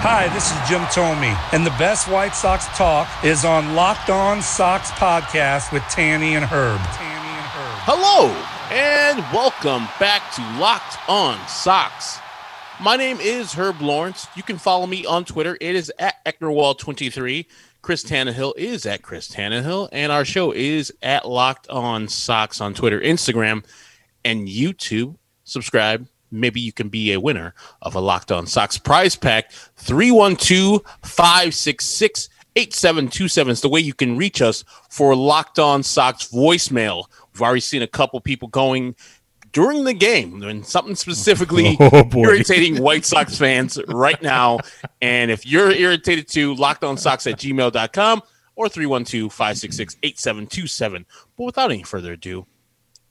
[0.00, 4.40] Hi, this is Jim Thome, and the best White Sox talk is on Locked On
[4.40, 6.78] Sox podcast with Tanny and Herb.
[6.78, 7.78] Tanny and Herb.
[7.82, 8.28] Hello,
[8.70, 12.20] and welcome back to Locked On Sox.
[12.80, 14.28] My name is Herb Lawrence.
[14.36, 15.58] You can follow me on Twitter.
[15.60, 17.46] It is at Ecknerwall23.
[17.82, 22.72] Chris Tannehill is at Chris Tannehill, and our show is at Locked On Sox on
[22.72, 23.64] Twitter, Instagram,
[24.24, 25.16] and YouTube.
[25.42, 26.06] Subscribe.
[26.30, 29.50] Maybe you can be a winner of a Locked On Sox prize pack.
[29.76, 37.04] 312 566 8727 is the way you can reach us for Locked On Sox voicemail.
[37.32, 38.96] We've already seen a couple people going
[39.52, 44.58] during the game and something specifically Oh, irritating White Sox fans right now.
[45.00, 48.22] And if you're irritated to lockedonsocks at gmail.com
[48.56, 51.06] or 312 566 8727.
[51.36, 52.46] But without any further ado,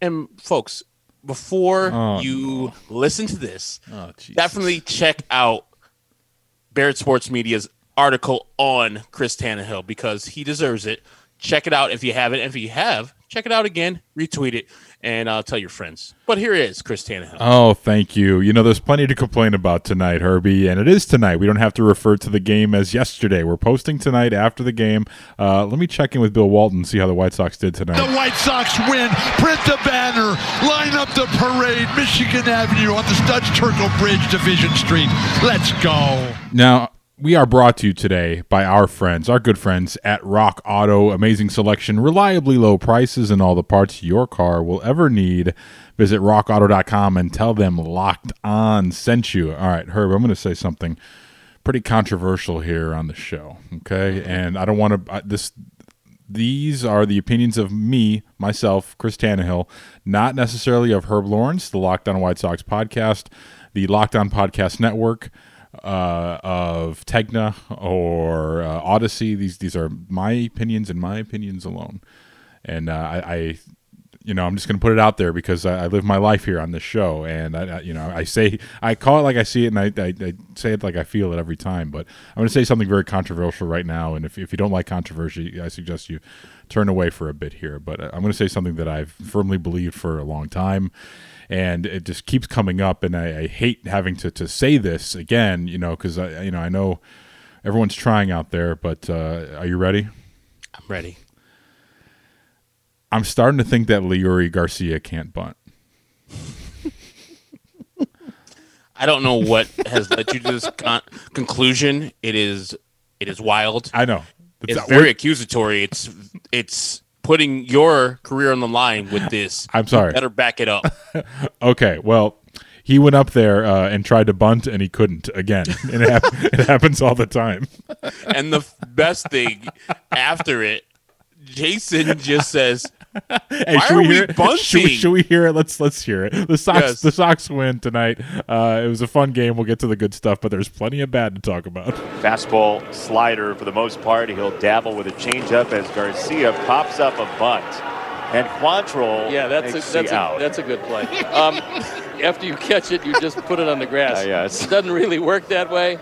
[0.02, 0.84] and folks,
[1.28, 5.68] before Oh, you listen to this, Oh, definitely check out
[6.74, 11.02] Barrett Sports Media's article on Chris Tannehill because he deserves it.
[11.40, 12.40] Check it out if you haven't.
[12.40, 14.68] If you have, check it out again, retweet it,
[15.08, 16.14] and uh, tell your friends.
[16.26, 17.38] But here is Chris Tannehill.
[17.40, 18.42] Oh, thank you.
[18.42, 21.38] You know, there's plenty to complain about tonight, Herbie, and it is tonight.
[21.38, 23.44] We don't have to refer to the game as yesterday.
[23.44, 25.06] We're posting tonight after the game.
[25.40, 27.74] Uh, let me check in with Bill Walton and see how the White Sox did
[27.74, 28.06] tonight.
[28.06, 29.08] The White Sox win.
[29.40, 30.36] Print the banner.
[30.68, 31.88] Line up the parade.
[31.96, 35.08] Michigan Avenue on the Studs Terkel Bridge, Division Street.
[35.42, 36.36] Let's go.
[36.52, 40.62] Now, we are brought to you today by our friends, our good friends at Rock
[40.64, 41.10] Auto.
[41.10, 45.56] Amazing selection, reliably low prices, and all the parts your car will ever need.
[45.98, 49.52] Visit rockauto.com and tell them Locked On sent you.
[49.52, 50.98] All right, Herb, I'm going to say something
[51.64, 54.24] pretty controversial here on the show, okay?
[54.24, 55.54] And I don't want to this
[56.30, 59.68] these are the opinions of me, myself, Chris Tannehill,
[60.06, 63.28] not necessarily of Herb Lawrence, the Locked On White Sox podcast,
[63.74, 65.30] the Locked On Podcast Network,
[65.84, 69.36] uh, of Tegna or uh, Odyssey.
[69.36, 72.02] These these are my opinions and my opinions alone.
[72.66, 73.58] And uh, I, I,
[74.24, 76.18] you know, I'm just going to put it out there because I, I live my
[76.18, 79.22] life here on this show, and I, I, you know, I say I call it
[79.22, 81.92] like I see it, and I, I, say it like I feel it every time.
[81.92, 84.72] But I'm going to say something very controversial right now, and if if you don't
[84.72, 86.20] like controversy, I suggest you
[86.68, 87.80] turn away for a bit here.
[87.80, 90.92] But uh, I'm going to say something that I've firmly believed for a long time
[91.50, 95.16] and it just keeps coming up and I, I hate having to, to say this
[95.16, 97.00] again you know because I you know I know
[97.64, 100.08] everyone's trying out there but uh, are you ready
[100.74, 101.18] I'm ready.
[103.12, 105.56] I'm starting to think that Leury Garcia can't bunt
[109.00, 111.02] I don't know what has led you to this con-
[111.34, 112.12] conclusion.
[112.24, 112.76] It is
[113.20, 113.92] it is wild.
[113.94, 114.24] I know
[114.68, 115.84] It's very accusatory.
[115.84, 116.10] It's
[116.52, 119.68] it's putting your career on the line with this.
[119.74, 120.10] I'm sorry.
[120.10, 120.86] You better back it up.
[121.62, 122.38] okay well
[122.84, 126.24] he went up there uh, and tried to bunt and he couldn't again it, hap-
[126.54, 127.68] it happens all the time
[128.34, 129.68] and the f- best thing
[130.12, 130.86] after it,
[131.58, 132.92] Jason just says,
[133.30, 134.60] Hey, Why should are we we hear it?
[134.60, 135.54] Should we, should we hear it?
[135.54, 136.48] Let's let's hear it.
[136.48, 137.02] The Sox Yes.
[137.02, 138.20] the Sox win tonight.
[138.48, 139.56] Uh, it was a fun game.
[139.56, 141.96] We'll get to the good stuff, but there's plenty of bad to talk about.
[142.22, 144.30] Fastball slider for the most part.
[144.30, 147.66] He'll dabble with a changeup as Garcia pops up a bunt.
[148.36, 150.40] And Quantrill Yeah, that's a, that's the a, out.
[150.40, 151.04] that's a good play.
[151.04, 151.56] Um,
[152.22, 154.18] after you catch it, you just put it on the grass.
[154.24, 154.64] Uh, yes.
[154.66, 155.98] It doesn't really work that way.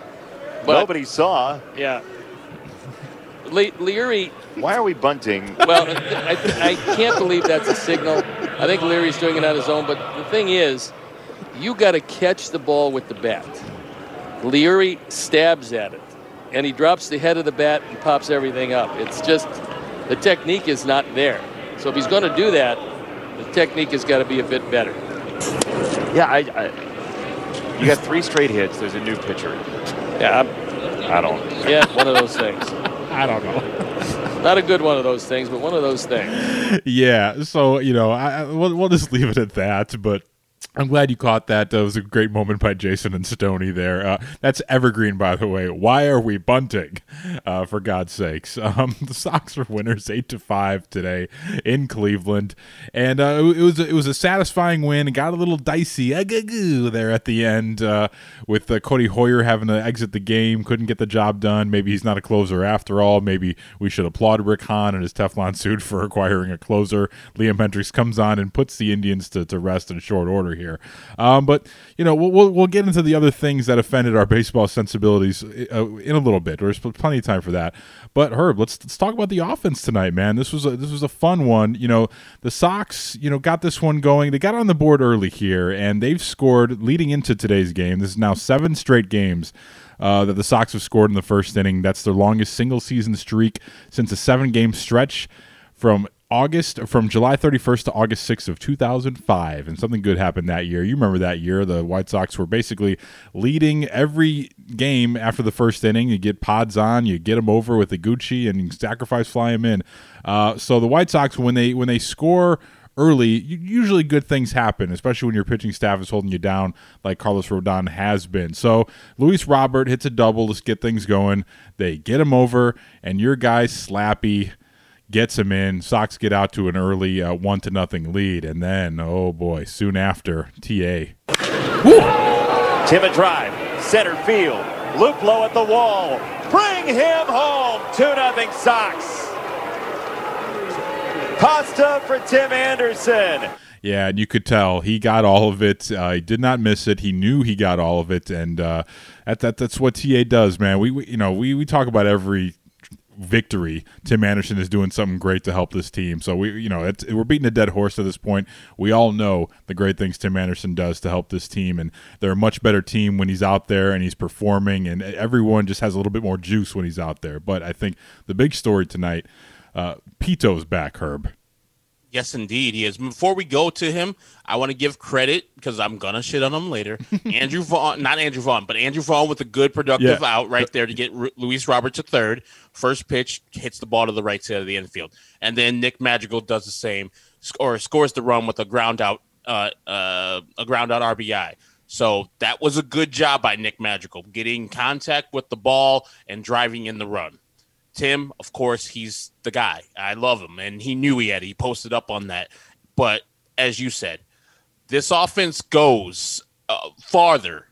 [0.65, 1.59] But Nobody saw.
[1.77, 2.01] yeah,
[3.51, 4.29] Le- Leury.
[4.55, 5.55] Why are we bunting?
[5.67, 8.17] Well, I, I can't believe that's a signal.
[8.59, 9.85] I think Leury's doing it on his own.
[9.85, 10.91] But the thing is,
[11.59, 13.45] you got to catch the ball with the bat.
[14.41, 16.01] Leury stabs at it,
[16.51, 18.95] and he drops the head of the bat and pops everything up.
[18.97, 19.47] It's just
[20.07, 21.41] the technique is not there.
[21.77, 22.77] So if he's going to do that,
[23.37, 24.91] the technique has got to be a bit better.
[26.15, 27.79] Yeah, I, I.
[27.79, 28.79] You got three straight hits.
[28.79, 29.53] There's a new pitcher.
[30.19, 30.65] Yeah, I'm-
[31.11, 31.39] I don't.
[31.69, 32.63] yeah, one of those things.
[33.15, 34.41] I don't know.
[34.43, 36.81] Not a good one of those things, but one of those things.
[36.85, 39.99] yeah, so you know, I, we'll, we'll just leave it at that.
[40.01, 40.23] But
[40.77, 41.69] I'm glad you caught that.
[41.69, 44.05] That was a great moment by Jason and Stoney there.
[44.05, 45.69] Uh, that's evergreen, by the way.
[45.69, 46.97] Why are we bunting?
[47.45, 51.27] Uh, for God's sakes, um, the Sox are winners eight to five today
[51.63, 52.55] in Cleveland,
[52.93, 55.07] and uh, it was it was a satisfying win.
[55.07, 58.09] It got a little dicey there at the end uh,
[58.47, 60.63] with uh, Codi Heuer having to exit the game.
[60.63, 61.69] Couldn't get the job done.
[61.69, 63.21] Maybe he's not a closer after all.
[63.21, 67.09] Maybe we should applaud Rick Hahn and his Teflon suit for acquiring a closer.
[67.35, 70.64] Liam Hendriks comes on and puts the Indians to, to rest in short order here.
[71.17, 71.67] Um, but
[71.97, 75.43] you know, we'll, we'll, we'll get into the other things that offended our baseball sensibilities
[75.43, 76.59] uh, in a little bit.
[76.59, 77.73] There's plenty of time for that.
[78.13, 80.35] But Herb, let's let's talk about the offense tonight, man.
[80.35, 81.75] This was a this was a fun one.
[81.75, 82.07] You know,
[82.41, 84.31] the Sox, you know, got this one going.
[84.31, 87.99] They got on the board early here, and they've scored leading into today's game.
[87.99, 89.53] This is now seven straight games.
[89.97, 91.81] Uh, that the Sox have scored in the first inning.
[91.81, 93.59] That's their longest single season streak
[93.89, 95.29] since a seven game stretch
[95.73, 100.65] from August from July 31st to August 6th of 2005 and something good happened that
[100.65, 100.83] year.
[100.83, 102.97] You remember that year the White Sox were basically
[103.35, 106.09] leading every game after the first inning.
[106.09, 109.83] You get pods on, you get them over with Iguchi and sacrifice fly them in.
[110.23, 112.59] Uh, so the White Sox when they when they score
[112.97, 116.73] early, usually good things happen, especially when your pitching staff is holding you down
[117.03, 118.53] like Carlos Rodon has been.
[118.53, 118.87] So
[119.19, 121.45] Luis Robert hits a double to get things going.
[121.77, 122.73] They get him over,
[123.03, 124.53] and your guy Slappy–
[125.09, 125.81] gets him in.
[125.81, 129.63] Sox get out to an early uh, one to nothing lead, and then oh boy,
[129.63, 131.13] soon after TA.
[131.83, 131.99] Woo!
[132.87, 134.65] Tim drive, center field,
[134.99, 136.19] loop low at the wall,
[136.51, 137.81] bring him home.
[137.93, 139.25] Two nothing Sox.
[141.39, 143.49] Pasta for Tim Anderson.
[143.81, 145.91] Yeah, and you could tell he got all of it.
[145.91, 147.01] Uh, he did not miss it.
[147.01, 148.83] He knew he got all of it, and uh,
[149.27, 150.79] that, that that's what TA does, man.
[150.79, 152.55] We, we you know we, we talk about every
[153.17, 156.21] victory, Tim Anderson is doing something great to help this team.
[156.21, 158.47] So we, you know, we're beating a dead horse at this point.
[158.77, 162.31] We all know the great things Tim Anderson does to help this team, and they're
[162.31, 165.93] a much better team when he's out there and he's performing, and everyone just has
[165.93, 167.39] a little bit more juice when he's out there.
[167.39, 169.25] But I think the big story tonight,
[169.73, 171.29] uh, Pito's back, Herb.
[172.15, 172.95] Yes, indeed, he is.
[172.95, 174.15] Before we go to him,
[174.45, 176.97] I want to give credit because I'm gonna shit on him later.
[177.25, 180.25] Andrew Vaughn, not Andrew Vaughn, but Andrew Vaughn with a good productive yeah.
[180.25, 182.43] out right there to get R- Luis Robert to third.
[182.71, 185.99] First pitch hits the ball to the right side of the infield, and then Nick
[185.99, 187.11] Madrigal does the same,
[187.59, 191.55] or scores the run with a ground out, uh, uh, a ground out RBI.
[191.85, 196.45] So that was a good job by Nick Madrigal, getting contact with the ball and
[196.45, 197.39] driving in the run.
[197.95, 199.81] Tim, of course, he's the guy.
[199.97, 201.43] I love him, and he knew he had.
[201.43, 202.49] He posted up on that.
[202.95, 203.21] But
[203.57, 204.19] as you said,
[204.87, 207.67] this offense goes uh, farther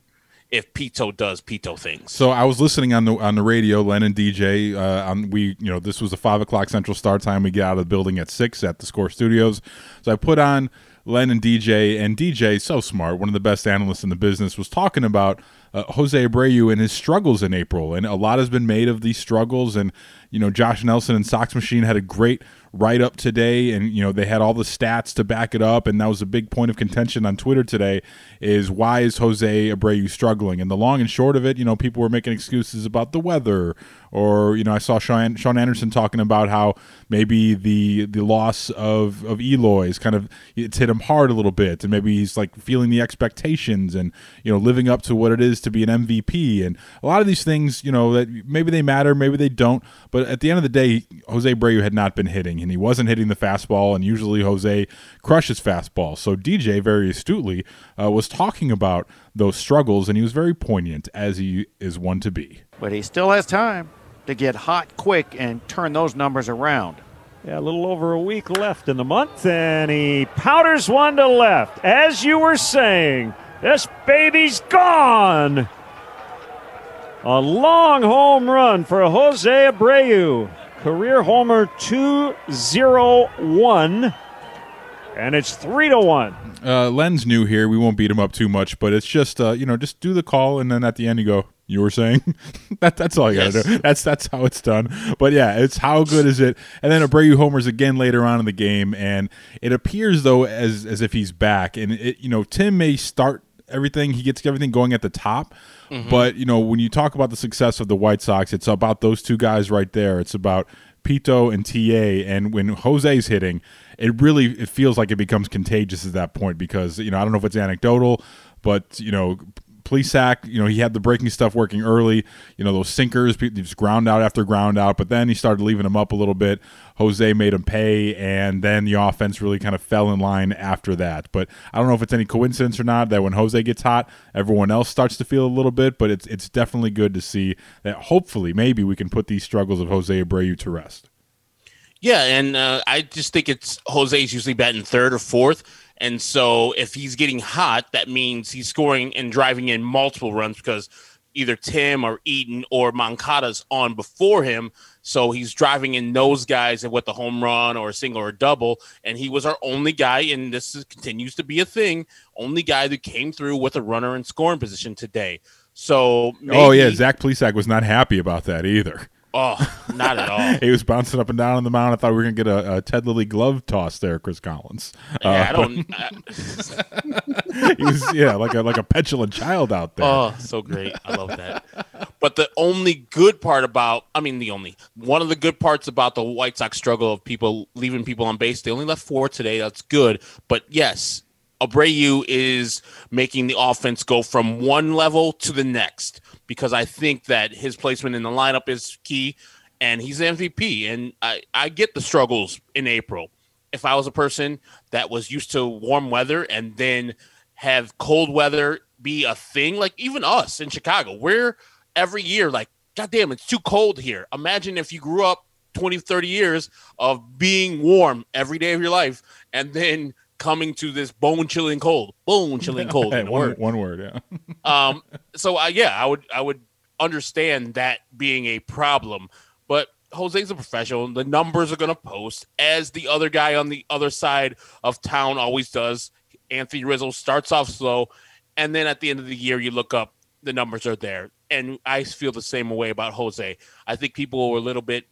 [0.49, 2.11] if Pito does Pito things.
[2.11, 4.75] So I was listening on the on the radio, Len and DJ.
[4.75, 7.43] Uh, on we, you know, this was a five o'clock Central start time.
[7.43, 9.61] We get out of the building at six at the Score Studios.
[10.03, 10.69] So I put on
[11.05, 14.57] Len and DJ, and DJ, so smart, one of the best analysts in the business,
[14.57, 15.41] was talking about
[15.73, 19.01] uh, Jose Abreu and his struggles in April, and a lot has been made of
[19.01, 19.75] these struggles.
[19.75, 19.91] And
[20.33, 22.41] you know, Josh Nelson and Sox Machine had a great
[22.73, 25.85] write up today, and you know they had all the stats to back it up,
[25.85, 28.01] and that was a big point of contention on Twitter today.
[28.41, 30.59] Is why is Jose Abreu struggling?
[30.59, 33.19] And the long and short of it, you know, people were making excuses about the
[33.19, 33.75] weather,
[34.11, 36.73] or you know, I saw Sean, Sean Anderson talking about how
[37.09, 41.35] maybe the the loss of of Eloy is kind of it's hit him hard a
[41.35, 44.11] little bit, and maybe he's like feeling the expectations and
[44.43, 47.21] you know living up to what it is to be an MVP, and a lot
[47.21, 50.49] of these things, you know, that maybe they matter, maybe they don't, but at the
[50.49, 53.35] end of the day, Jose Abreu had not been hitting and he wasn't hitting the
[53.35, 53.95] fastball.
[53.95, 54.87] And usually Jose
[55.21, 56.17] crushes fastball.
[56.17, 57.65] So DJ very astutely
[57.99, 62.19] uh, was talking about those struggles, and he was very poignant as he is one
[62.21, 62.61] to be.
[62.79, 63.89] But he still has time
[64.27, 66.97] to get hot quick and turn those numbers around.
[67.45, 71.27] Yeah, a little over a week left in the month, and he powders one to
[71.27, 71.83] left.
[71.83, 75.67] As you were saying, this baby's gone.
[77.25, 80.53] A long home run for Jose Abreu.
[80.79, 84.13] Career homer 201.
[85.15, 86.35] And it's three to one.
[86.61, 87.69] Uh, Len's new here.
[87.69, 90.13] We won't beat him up too much, but it's just uh, you know, just do
[90.13, 92.35] the call, and then at the end you go, "You were saying."
[92.81, 93.63] that that's all you gotta yes.
[93.63, 93.77] do.
[93.77, 94.93] That's that's how it's done.
[95.19, 96.57] But yeah, it's how good is it?
[96.81, 99.29] And then Abreu homers again later on in the game, and
[99.61, 101.77] it appears though as as if he's back.
[101.77, 104.13] And it, you know, Tim may start everything.
[104.13, 105.53] He gets everything going at the top,
[105.89, 106.09] Mm-hmm.
[106.09, 109.01] But you know, when you talk about the success of the White Sox, it's about
[109.01, 110.19] those two guys right there.
[110.19, 110.67] It's about
[111.03, 113.61] Pito and TA, and when Jose's hitting,
[113.97, 117.23] it really it feels like it becomes contagious at that point because you know I
[117.23, 118.23] don't know if it's anecdotal,
[118.61, 119.37] but you know
[119.93, 122.25] Plesac, you know, he had the breaking stuff working early.
[122.57, 124.97] You know, those sinkers, just ground out after ground out.
[124.97, 126.59] But then he started leaving them up a little bit.
[126.97, 130.95] Jose made him pay, and then the offense really kind of fell in line after
[130.95, 131.31] that.
[131.31, 134.09] But I don't know if it's any coincidence or not that when Jose gets hot,
[134.33, 135.99] everyone else starts to feel a little bit.
[135.99, 137.95] But it's it's definitely good to see that.
[137.95, 141.09] Hopefully, maybe we can put these struggles of Jose Abreu to rest.
[142.01, 145.63] Yeah, and uh, I just think it's Jose's usually batting third or fourth.
[145.97, 150.57] And so if he's getting hot, that means he's scoring and driving in multiple runs
[150.57, 150.89] because
[151.33, 154.71] either Tim or Eaton or Moncada's on before him.
[155.01, 158.29] So he's driving in those guys and with the home run or a single or
[158.29, 158.79] a double.
[159.03, 162.05] And he was our only guy, and this is, continues to be a thing,
[162.37, 165.39] only guy that came through with a runner in scoring position today.
[165.73, 169.09] So maybe, oh yeah, Zach Plesac was not happy about that either.
[169.33, 169.55] Oh,
[169.95, 170.57] not at all.
[170.61, 171.93] he was bouncing up and down on the mound.
[171.93, 174.93] I thought we were gonna get a, a Ted Lilly glove toss there, Chris Collins.
[175.21, 175.87] Yeah, Uh, I don't.
[176.67, 180.05] but- he was yeah, like a like a petulant child out there.
[180.05, 180.93] Oh, so great.
[181.05, 181.65] I love that.
[182.19, 185.87] But the only good part about, I mean, the only one of the good parts
[185.87, 189.29] about the White Sox struggle of people leaving people on base, they only left four
[189.29, 189.59] today.
[189.59, 190.21] That's good.
[190.47, 191.23] But yes,
[191.61, 197.25] Abreu is making the offense go from one level to the next because I think
[197.25, 199.35] that his placement in the lineup is key
[199.81, 200.89] and he's the MVP.
[200.91, 203.31] And I, I get the struggles in April.
[203.71, 204.59] If I was a person
[204.91, 207.15] that was used to warm weather and then
[207.55, 211.57] have cold weather be a thing, like even us in Chicago, we're
[211.95, 214.27] every year like, God damn, it's too cold here.
[214.31, 216.69] Imagine if you grew up 20, 30 years
[216.99, 221.79] of being warm every day of your life and then coming to this bone chilling
[221.79, 223.13] cold, bone chilling cold.
[223.13, 223.57] one, word.
[223.57, 224.39] one word, yeah.
[224.89, 225.01] um
[225.35, 226.61] so I yeah i would i would
[226.99, 229.29] understand that being a problem
[229.67, 231.07] but jose's a professional.
[231.07, 235.01] The numbers are going to post as the other guy on the other side of
[235.01, 236.11] town always does.
[236.51, 238.09] Anthony rizzo starts off slow
[238.55, 240.13] and then at the end of the year you look up
[240.43, 241.31] the numbers are there.
[241.49, 243.57] And i feel the same way about jose.
[243.87, 245.05] I think people were a little bit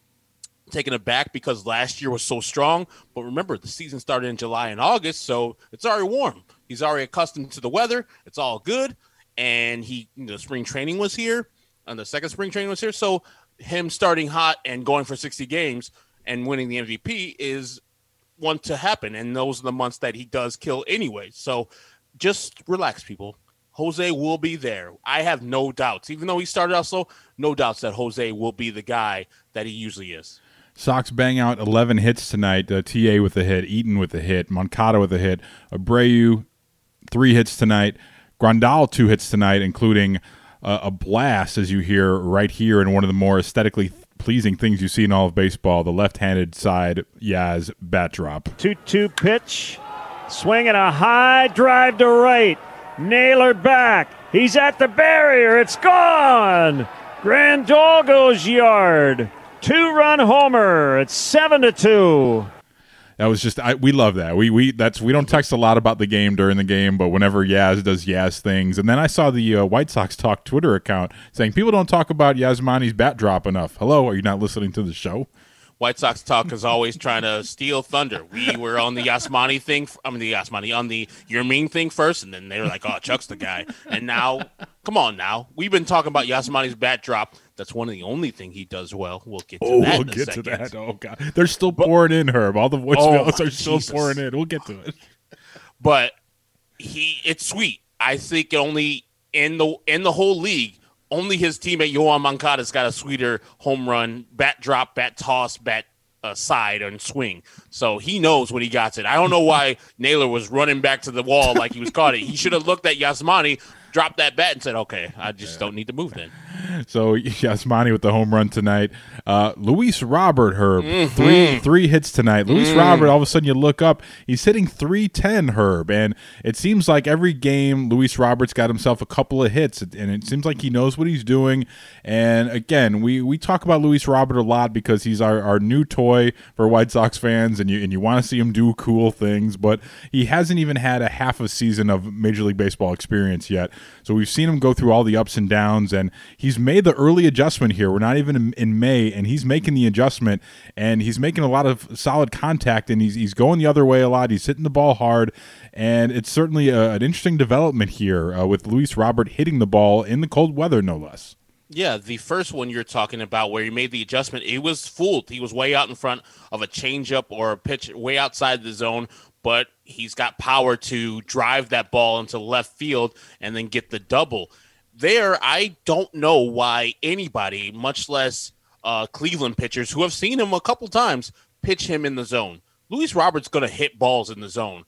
[0.71, 2.87] taken aback because last year was so strong.
[3.13, 6.43] But remember, the season started in July and August, so it's already warm.
[6.67, 8.07] He's already accustomed to the weather.
[8.25, 8.95] It's all good.
[9.37, 11.49] And he, the spring training was here,
[11.87, 12.91] and the second spring training was here.
[12.91, 13.23] So
[13.57, 15.91] him starting hot and going for 60 games
[16.25, 17.79] and winning the MVP is
[18.37, 19.15] one to happen.
[19.15, 21.29] And those are the months that he does kill anyway.
[21.31, 21.69] So
[22.17, 23.37] just relax, people.
[23.73, 24.93] Jose will be there.
[25.05, 26.09] I have no doubts.
[26.09, 29.65] Even though he started out slow, no doubts that Jose will be the guy that
[29.65, 30.41] he usually is.
[30.81, 32.71] Sox bang out 11 hits tonight.
[32.71, 35.39] Uh, TA with a hit, Eaton with a hit, Moncada with a hit,
[35.71, 36.43] Abreu
[37.11, 37.97] three hits tonight,
[38.39, 40.17] Grandal two hits tonight, including
[40.63, 44.55] uh, a blast, as you hear right here in one of the more aesthetically pleasing
[44.57, 48.45] things you see in all of baseball, the left-handed side Yaz bat drop.
[48.57, 49.79] 2-2 pitch.
[50.29, 52.57] Swinging a high drive to right.
[52.97, 54.11] Naylor back.
[54.31, 55.59] He's at the barrier.
[55.59, 56.87] It's gone.
[57.21, 59.29] Grandal goes yard.
[59.61, 60.99] Two-run homer.
[60.99, 62.47] It's seven to two.
[63.17, 64.35] That was just I, we love that.
[64.35, 67.09] We we that's we don't text a lot about the game during the game, but
[67.09, 70.73] whenever Yaz does Yaz things, and then I saw the uh, White Sox talk Twitter
[70.73, 73.77] account saying people don't talk about Yasmani's bat drop enough.
[73.77, 75.27] Hello, are you not listening to the show?
[75.77, 78.23] White Sox talk is always trying to steal thunder.
[78.31, 79.87] We were on the Yasmani thing.
[80.05, 82.97] I mean, the Yasmani on the Yermin thing first, and then they were like, "Oh,
[82.99, 84.41] Chuck's the guy." And now,
[84.83, 87.35] come on, now we've been talking about Yasmani's bat drop.
[87.61, 89.21] That's one of the only thing he does well.
[89.23, 89.91] We'll get to Oh, that.
[89.99, 90.73] we'll in a get to that.
[90.73, 92.57] Oh god, they're still pouring in Herb.
[92.57, 93.91] All the voicemails Oh, are still Jesus.
[93.91, 94.31] pouring in.
[94.35, 94.95] We'll get to it.
[95.79, 96.13] but
[96.79, 97.81] he it's sweet.
[97.99, 100.79] I think only in the in the whole league,
[101.11, 105.85] only his teammate Yoán Moncada's got a sweeter home run, bat drop, bat toss, bat
[106.23, 107.43] uh, side and swing.
[107.69, 109.05] So he knows when he got it.
[109.05, 112.15] I don't know why Naylor was running back to the wall like he was caught
[112.15, 112.21] it.
[112.21, 113.59] He should have looked at Yasmani,
[113.91, 116.31] dropped that bat, and said, "Okay, I just don't need to move then."
[116.87, 118.91] So Yasmani with the home run tonight.
[119.25, 121.09] Uh, Luis Robert Herb Mhm.
[121.09, 122.47] three three hits tonight.
[122.47, 122.77] Luis Mm.
[122.77, 123.07] Robert.
[123.07, 126.87] All of a sudden you look up, he's hitting three ten Herb, and it seems
[126.87, 130.61] like every game Luis Roberts got himself a couple of hits, and it seems like
[130.61, 131.65] he knows what he's doing.
[132.03, 135.83] And again, we we talk about Luis Robert a lot because he's our, our new
[135.85, 139.11] toy for White Sox fans, and you and you want to see him do cool
[139.11, 139.79] things, but
[140.11, 143.69] he hasn't even had a half a season of Major League Baseball experience yet.
[144.03, 146.93] So we've seen him go through all the ups and downs, and he's made the
[146.93, 147.91] early adjustment here.
[147.91, 150.41] We're not even in, in May, and he's making the adjustment,
[150.77, 154.01] and he's making a lot of solid contact, and he's he's going the other way
[154.01, 154.31] a lot.
[154.31, 155.31] He's hitting the ball hard,
[155.73, 160.03] and it's certainly a, an interesting development here uh, with Luis Robert hitting the ball
[160.03, 161.35] in the cold weather, no less.
[161.73, 165.29] Yeah, the first one you're talking about where he made the adjustment, he was fooled.
[165.29, 168.73] He was way out in front of a changeup or a pitch way outside the
[168.73, 169.07] zone,
[169.41, 173.99] but he's got power to drive that ball into left field and then get the
[173.99, 174.51] double.
[175.01, 178.53] There, I don't know why anybody, much less
[178.83, 181.31] uh, Cleveland pitchers who have seen him a couple times,
[181.61, 182.61] pitch him in the zone.
[182.89, 184.85] Luis Roberts going to hit balls in the zone,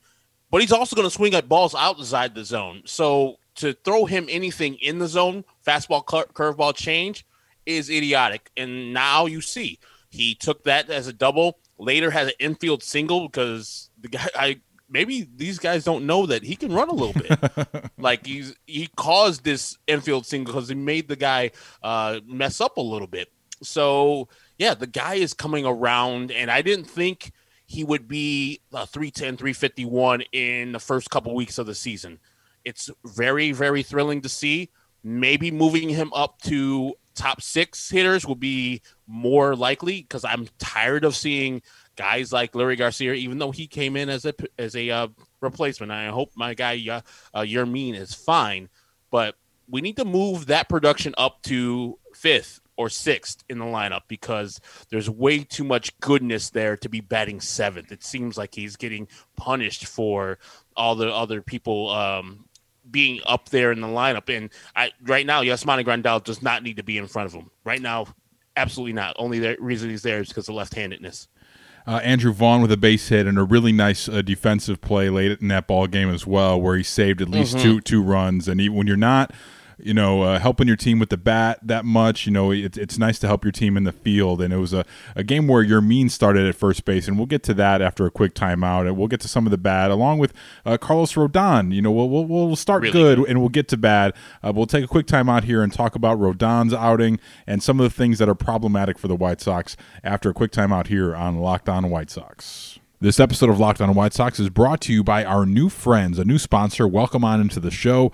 [0.49, 2.83] but he's also going to swing at balls outside the zone.
[2.85, 7.25] So to throw him anything in the zone, fastball, curveball change,
[7.65, 8.51] is idiotic.
[8.57, 9.79] And now you see
[10.09, 11.57] he took that as a double.
[11.79, 14.59] Later had an infield single because the guy I
[14.93, 17.91] maybe these guys don't know that he can run a little bit.
[17.97, 22.77] like he's he caused this infield single because he made the guy uh, mess up
[22.77, 23.29] a little bit.
[23.63, 27.31] So yeah, the guy is coming around, and I didn't think
[27.65, 32.19] he would be a 310, 351 in the first couple weeks of the season.
[32.63, 34.69] It's very, very thrilling to see.
[35.03, 41.03] Maybe moving him up to top six hitters will be more likely because I'm tired
[41.03, 41.61] of seeing
[41.95, 45.07] guys like Larry Garcia, even though he came in as a as a uh,
[45.41, 45.91] replacement.
[45.91, 47.01] I hope my guy uh,
[47.33, 48.69] uh, Yermin is fine,
[49.11, 49.35] but
[49.69, 54.59] we need to move that production up to fifth or sixth in the lineup because
[54.89, 57.91] there's way too much goodness there to be batting seventh.
[57.91, 60.39] It seems like he's getting punished for
[60.75, 62.45] all the other people um,
[62.89, 64.35] being up there in the lineup.
[64.35, 67.51] And I right now, Yasmani Grandal does not need to be in front of him.
[67.63, 68.07] Right now,
[68.55, 69.15] absolutely not.
[69.19, 71.27] Only the reason he's there is because of left-handedness.
[71.85, 75.41] Uh, Andrew Vaughn with a base hit and a really nice uh, defensive play late
[75.41, 77.63] in that ball game as well, where he saved at least mm-hmm.
[77.63, 78.47] two two runs.
[78.47, 79.33] And even when you're not
[79.77, 82.25] you know, uh, helping your team with the bat that much.
[82.25, 84.41] You know, it, it's nice to help your team in the field.
[84.41, 87.43] And it was a, a game where Yermin started at first base, and we'll get
[87.43, 88.87] to that after a quick timeout.
[88.87, 90.33] And we'll get to some of the bad, along with
[90.65, 91.73] uh, Carlos Rodon.
[91.73, 94.13] You know, we'll, we'll, we'll start really good, good, and we'll get to bad.
[94.43, 97.83] Uh, we'll take a quick timeout here and talk about Rodon's outing and some of
[97.83, 101.37] the things that are problematic for the White Sox after a quick timeout here on
[101.37, 102.79] Locked On White Sox.
[103.03, 106.19] This episode of Locked On White Sox is brought to you by our new friends,
[106.19, 106.87] a new sponsor.
[106.87, 108.13] Welcome on into the show.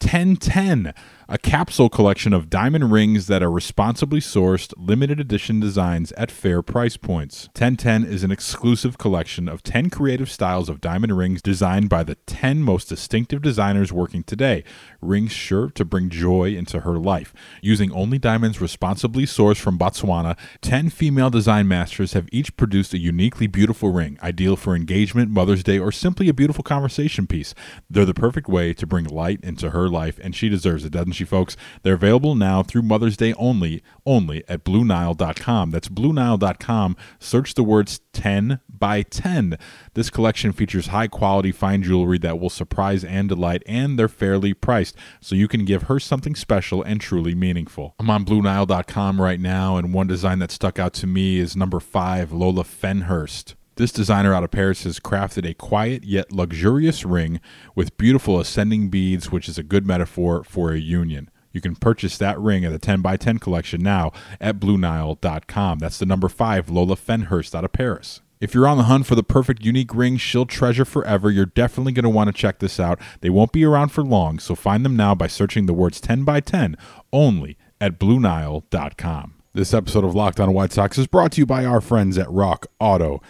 [0.00, 0.92] 1010
[1.26, 6.60] a capsule collection of diamond rings that are responsibly sourced, limited edition designs at fair
[6.60, 7.46] price points.
[7.54, 12.16] 1010 is an exclusive collection of 10 creative styles of diamond rings designed by the
[12.26, 14.64] 10 most distinctive designers working today.
[15.00, 17.32] Rings sure to bring joy into her life.
[17.62, 22.98] Using only diamonds responsibly sourced from Botswana, 10 female design masters have each produced a
[22.98, 27.54] uniquely beautiful ring, ideal for engagement, Mother's Day, or simply a beautiful conversation piece.
[27.88, 31.13] They're the perfect way to bring light into her life, and she deserves it, doesn't
[31.14, 31.56] she, folks?
[31.82, 35.70] They're available now through Mother's Day only, only at BlueNile.com.
[35.70, 36.96] That's BlueNile.com.
[37.18, 39.58] Search the words 10 by 10.
[39.94, 44.54] This collection features high quality fine jewelry that will surprise and delight, and they're fairly
[44.54, 47.94] priced, so you can give her something special and truly meaningful.
[47.98, 51.80] I'm on BlueNile.com right now, and one design that stuck out to me is number
[51.80, 53.54] 5, Lola Fenhurst.
[53.76, 57.40] This designer out of Paris has crafted a quiet yet luxurious ring
[57.74, 61.28] with beautiful ascending beads, which is a good metaphor for a union.
[61.50, 65.78] You can purchase that ring at the 10 by 10 collection now at BlueNile.com.
[65.80, 68.20] That's the number 5 Lola Fenhurst out of Paris.
[68.40, 71.92] If you're on the hunt for the perfect unique ring she'll treasure forever, you're definitely
[71.92, 73.00] going to want to check this out.
[73.22, 76.24] They won't be around for long, so find them now by searching the words 10
[76.24, 76.76] by 10
[77.12, 79.33] only at BlueNile.com.
[79.56, 82.26] This episode of Locked On White Sox is brought to you by our friends at
[82.26, 83.20] RockAuto.com.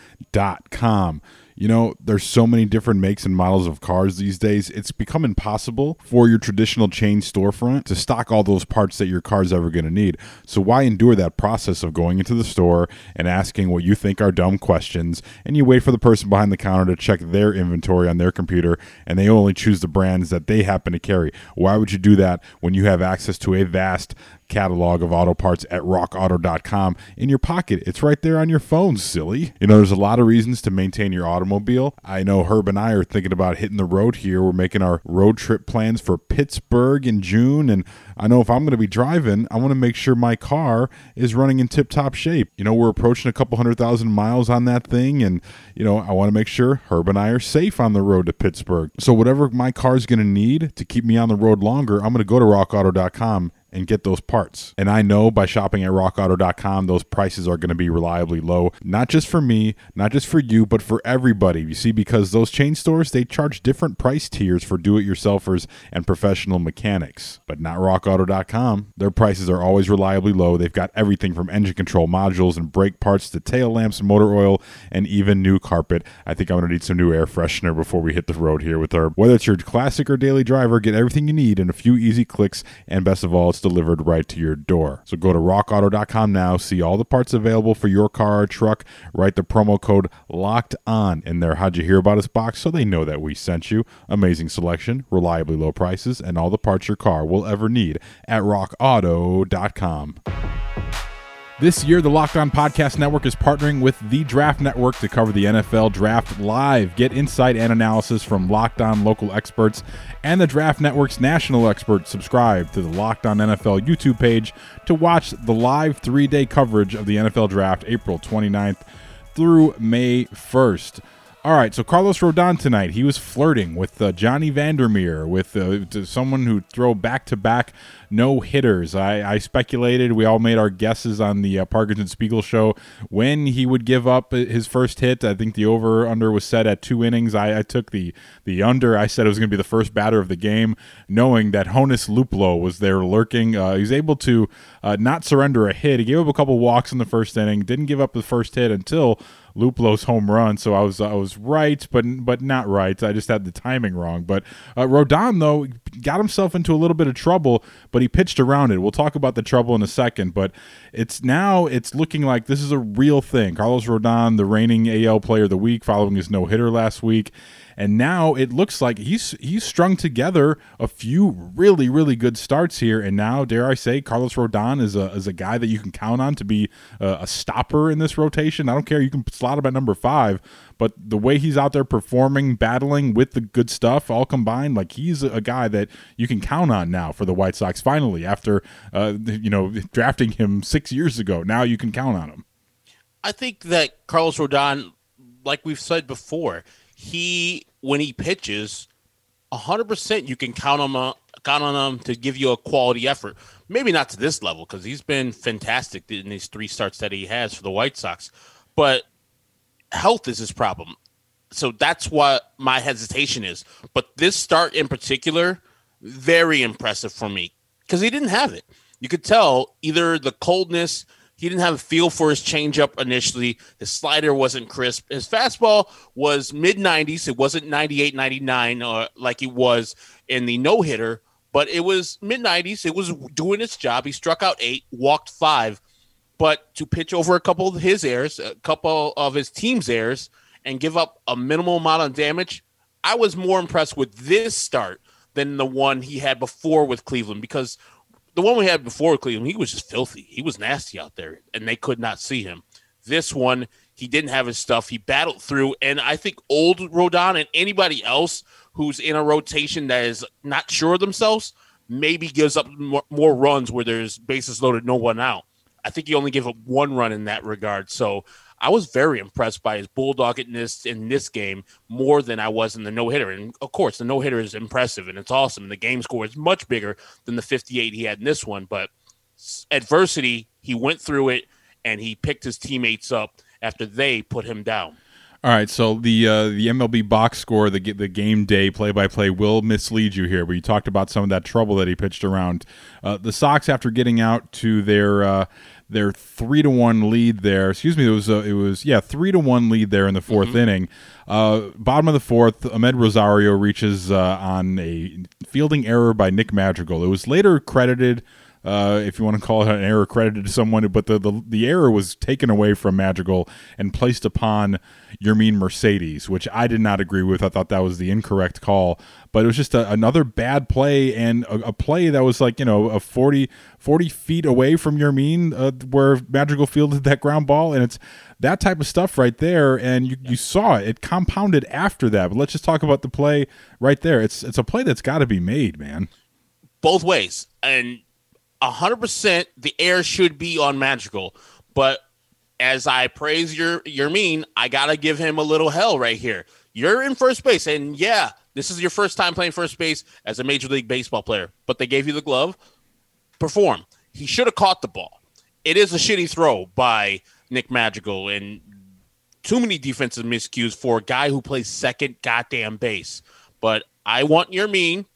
[1.57, 4.71] You know, there's so many different makes and models of cars these days.
[4.71, 9.21] It's become impossible for your traditional chain storefront to stock all those parts that your
[9.21, 10.17] car's ever going to need.
[10.47, 14.21] So why endure that process of going into the store and asking what you think
[14.21, 17.53] are dumb questions and you wait for the person behind the counter to check their
[17.53, 21.31] inventory on their computer and they only choose the brands that they happen to carry.
[21.55, 24.15] Why would you do that when you have access to a vast
[24.55, 27.83] catalog of auto parts at rockauto.com in your pocket.
[27.87, 29.53] It's right there on your phone, silly.
[29.61, 31.97] You know, there's a lot of reasons to maintain your automobile.
[32.05, 34.41] I know Herb and I are thinking about hitting the road here.
[34.43, 37.69] We're making our road trip plans for Pittsburgh in June.
[37.69, 37.85] And
[38.17, 40.89] I know if I'm going to be driving, I want to make sure my car
[41.17, 42.51] is running in tip top shape.
[42.57, 45.23] You know, we're approaching a couple hundred thousand miles on that thing.
[45.23, 45.41] And,
[45.75, 48.27] you know, I want to make sure Herb and I are safe on the road
[48.27, 48.91] to Pittsburgh.
[48.99, 51.97] So, whatever my car is going to need to keep me on the road longer,
[51.97, 54.73] I'm going to go to rockauto.com and get those parts.
[54.79, 58.73] And I know by shopping at rockauto.com, those prices are going to be reliably low,
[58.83, 61.63] not just for me, not just for you, but for everybody.
[61.63, 65.67] You see, because those chain stores, they charge different price tiers for do it yourselfers
[65.93, 68.04] and professional mechanics, but not rockauto.com.
[68.97, 70.57] Their prices are always reliably low.
[70.57, 74.61] They've got everything from engine control modules and brake parts to tail lamps, motor oil,
[74.93, 76.05] and even new carpet.
[76.27, 78.63] I think I'm going to need some new air freshener before we hit the road
[78.63, 79.09] here with our.
[79.11, 82.25] Whether it's your classic or daily driver, get everything you need in a few easy
[82.25, 85.03] clicks, and best of all, it's delivered right to your door.
[85.05, 88.85] So go to rockauto.com now, see all the parts available for your car or truck,
[89.13, 92.71] write the promo code locked on in their How'd You Hear About Us box so
[92.71, 93.85] they know that we sent you.
[94.09, 97.94] Amazing selection, reliably low prices, and all the parts your car will ever need
[98.29, 100.17] at rockauto.com.
[101.61, 105.31] This year, the Locked On Podcast Network is partnering with the Draft Network to cover
[105.31, 106.97] the NFL Draft live.
[106.97, 109.85] Get insight and analysis from Locked On local experts
[110.25, 112.11] and the Draft Network's national experts.
[112.11, 114.53] Subscribe to the Locked On NFL YouTube page
[114.87, 118.83] to watch the live three day coverage of the NFL Draft April 29th
[119.37, 121.01] through May 1st.
[121.47, 125.55] All right, so Carlos Rodon tonight, he was flirting with uh, Johnny Vander Meer, with
[125.55, 127.75] uh, someone who throw back to back
[128.09, 128.95] no hitters.
[128.95, 132.75] I, I, speculated, we all made our guesses on the uh, Parkins and Spiegel show
[133.11, 135.23] when he would give up his first hit.
[135.23, 137.35] I think the over under was set at two innings.
[137.35, 138.97] I, I took the the under.
[138.97, 140.77] I said it was going to be the first batter of the game,
[141.09, 143.55] knowing that Honus Luplow was there lurking.
[143.55, 144.49] Uh, he was able to
[144.83, 145.99] uh, not surrender a hit.
[145.99, 148.55] He gave up a couple walks in the first inning, didn't give up the first
[148.55, 149.21] hit until
[149.57, 150.57] Luplow's home run.
[150.57, 153.01] So I was I was right, but but not right.
[153.03, 154.23] I just had the timing wrong.
[154.23, 154.43] But
[154.77, 155.67] uh, Rodon though
[156.03, 158.79] got himself into a little bit of trouble, but he pitched around it.
[158.79, 160.35] We'll talk about the trouble in a second.
[160.35, 160.53] But
[160.93, 163.55] it's now it's looking like this is a real thing.
[163.55, 167.31] Carlos Rodon, the reigning AL Player of the Week, following his no hitter last week
[167.77, 172.79] and now it looks like he's he's strung together a few really really good starts
[172.79, 175.79] here, and now dare I say, Carlos Rodon is a is a guy that you
[175.79, 176.69] can count on to be
[177.01, 178.69] a, a stopper in this rotation.
[178.69, 180.41] I don't care, you can slot him at number five,
[180.79, 184.93] but the way he's out there performing, battling with the good stuff all combined, like
[184.93, 187.81] he's a guy that you can count on now for the White Sox.
[187.81, 192.31] Finally, after uh, you know drafting him six years ago, now you can count on
[192.31, 192.45] him.
[193.23, 194.93] I think that Carlos Rodon,
[195.45, 196.63] like we've said before,
[197.05, 198.89] he when he pitches,
[199.53, 201.13] hundred percent you can count on him uh,
[201.45, 203.37] count on him to give you a quality effort.
[203.69, 207.27] Maybe not to this level because he's been fantastic in these three starts that he
[207.27, 208.31] has for the White Sox,
[208.75, 209.05] but
[209.93, 210.97] health is his problem.
[211.51, 213.65] So that's what my hesitation is.
[213.93, 215.61] But this start in particular,
[216.01, 218.65] very impressive for me because he didn't have it.
[218.99, 221.05] You could tell either the coldness
[221.37, 223.59] he didn't have a feel for his changeup initially.
[223.79, 225.11] His slider wasn't crisp.
[225.11, 227.29] His fastball was mid 90s.
[227.29, 229.97] It wasn't 98, 99 uh, like he was
[230.29, 232.87] in the no hitter, but it was mid 90s.
[232.87, 234.07] It was doing its job.
[234.07, 235.81] He struck out eight, walked five.
[236.39, 240.31] But to pitch over a couple of his errors, a couple of his team's errors,
[240.65, 242.65] and give up a minimal amount of damage,
[243.03, 245.01] I was more impressed with this start
[245.35, 247.77] than the one he had before with Cleveland because
[248.35, 250.27] the one we had before Cleveland, he was just filthy.
[250.29, 252.63] He was nasty out there, and they could not see him.
[253.07, 254.89] This one, he didn't have his stuff.
[254.89, 258.43] He battled through, and I think old Rodon and anybody else
[258.73, 261.53] who's in a rotation that is not sure of themselves
[261.89, 265.45] maybe gives up more, more runs where there's bases loaded, no one out.
[265.85, 267.91] I think he only gave up one run in that regard.
[267.91, 268.25] So
[268.59, 272.85] I was very impressed by his bulldoggedness in this game more than I was in
[272.85, 273.31] the no hitter.
[273.31, 275.65] And of course, the no hitter is impressive and it's awesome.
[275.65, 278.65] And the game score is much bigger than the 58 he had in this one.
[278.65, 278.91] But
[279.71, 281.45] adversity, he went through it
[281.85, 284.97] and he picked his teammates up after they put him down.
[285.45, 289.09] All right, so the uh, the MLB box score, the the game day play by
[289.09, 290.51] play will mislead you here.
[290.51, 292.65] You talked about some of that trouble that he pitched around.
[293.03, 295.45] Uh, the Sox, after getting out to their uh,
[295.89, 297.71] their three to one lead there.
[297.71, 300.21] Excuse me, it was uh, it was yeah three to one lead there in the
[300.21, 300.57] 4th mm-hmm.
[300.57, 300.89] inning.
[301.27, 306.53] Uh, bottom of the fourth, Amed Rosario reaches uh, on a fielding error by Nick
[306.53, 307.05] Madrigal.
[307.05, 308.23] It was later credited.
[308.65, 311.43] Uh, if you want to call it an error credited to someone, but the, the,
[311.47, 313.47] the error was taken away from Madrigal
[313.77, 314.79] and placed upon
[315.23, 317.43] Yermin Mercedes, which I did not agree with.
[317.43, 318.99] I thought that was the incorrect call,
[319.33, 322.59] but it was just a, another bad play and a, a, play that was like,
[322.59, 327.47] you know, a 40, 40 feet away from Yermin uh, where Madrigal fielded that ground
[327.47, 327.75] ball.
[327.75, 327.99] And it's
[328.41, 329.79] that type of stuff right there.
[329.79, 330.89] And you, you saw it.
[330.89, 332.29] It compounded after that.
[332.29, 333.47] But let's just talk about the play
[333.79, 334.23] right there.
[334.23, 336.09] It's, it's a play that's got to be made, man.
[336.81, 337.47] Both ways.
[337.63, 338.01] And
[338.71, 341.35] 100% the air should be on Magical,
[341.75, 342.01] But
[342.61, 346.47] as I praise your your mean, I gotta give him a little hell right here.
[346.73, 350.39] You're in first base, and yeah, this is your first time playing first base as
[350.39, 352.57] a major league baseball player, but they gave you the glove.
[353.39, 353.85] Perform.
[354.13, 355.21] He should have caught the ball.
[355.65, 358.61] It is a shitty throw by Nick Magical and
[359.43, 363.23] too many defensive miscues for a guy who plays second goddamn base.
[363.61, 365.07] But I want Yermin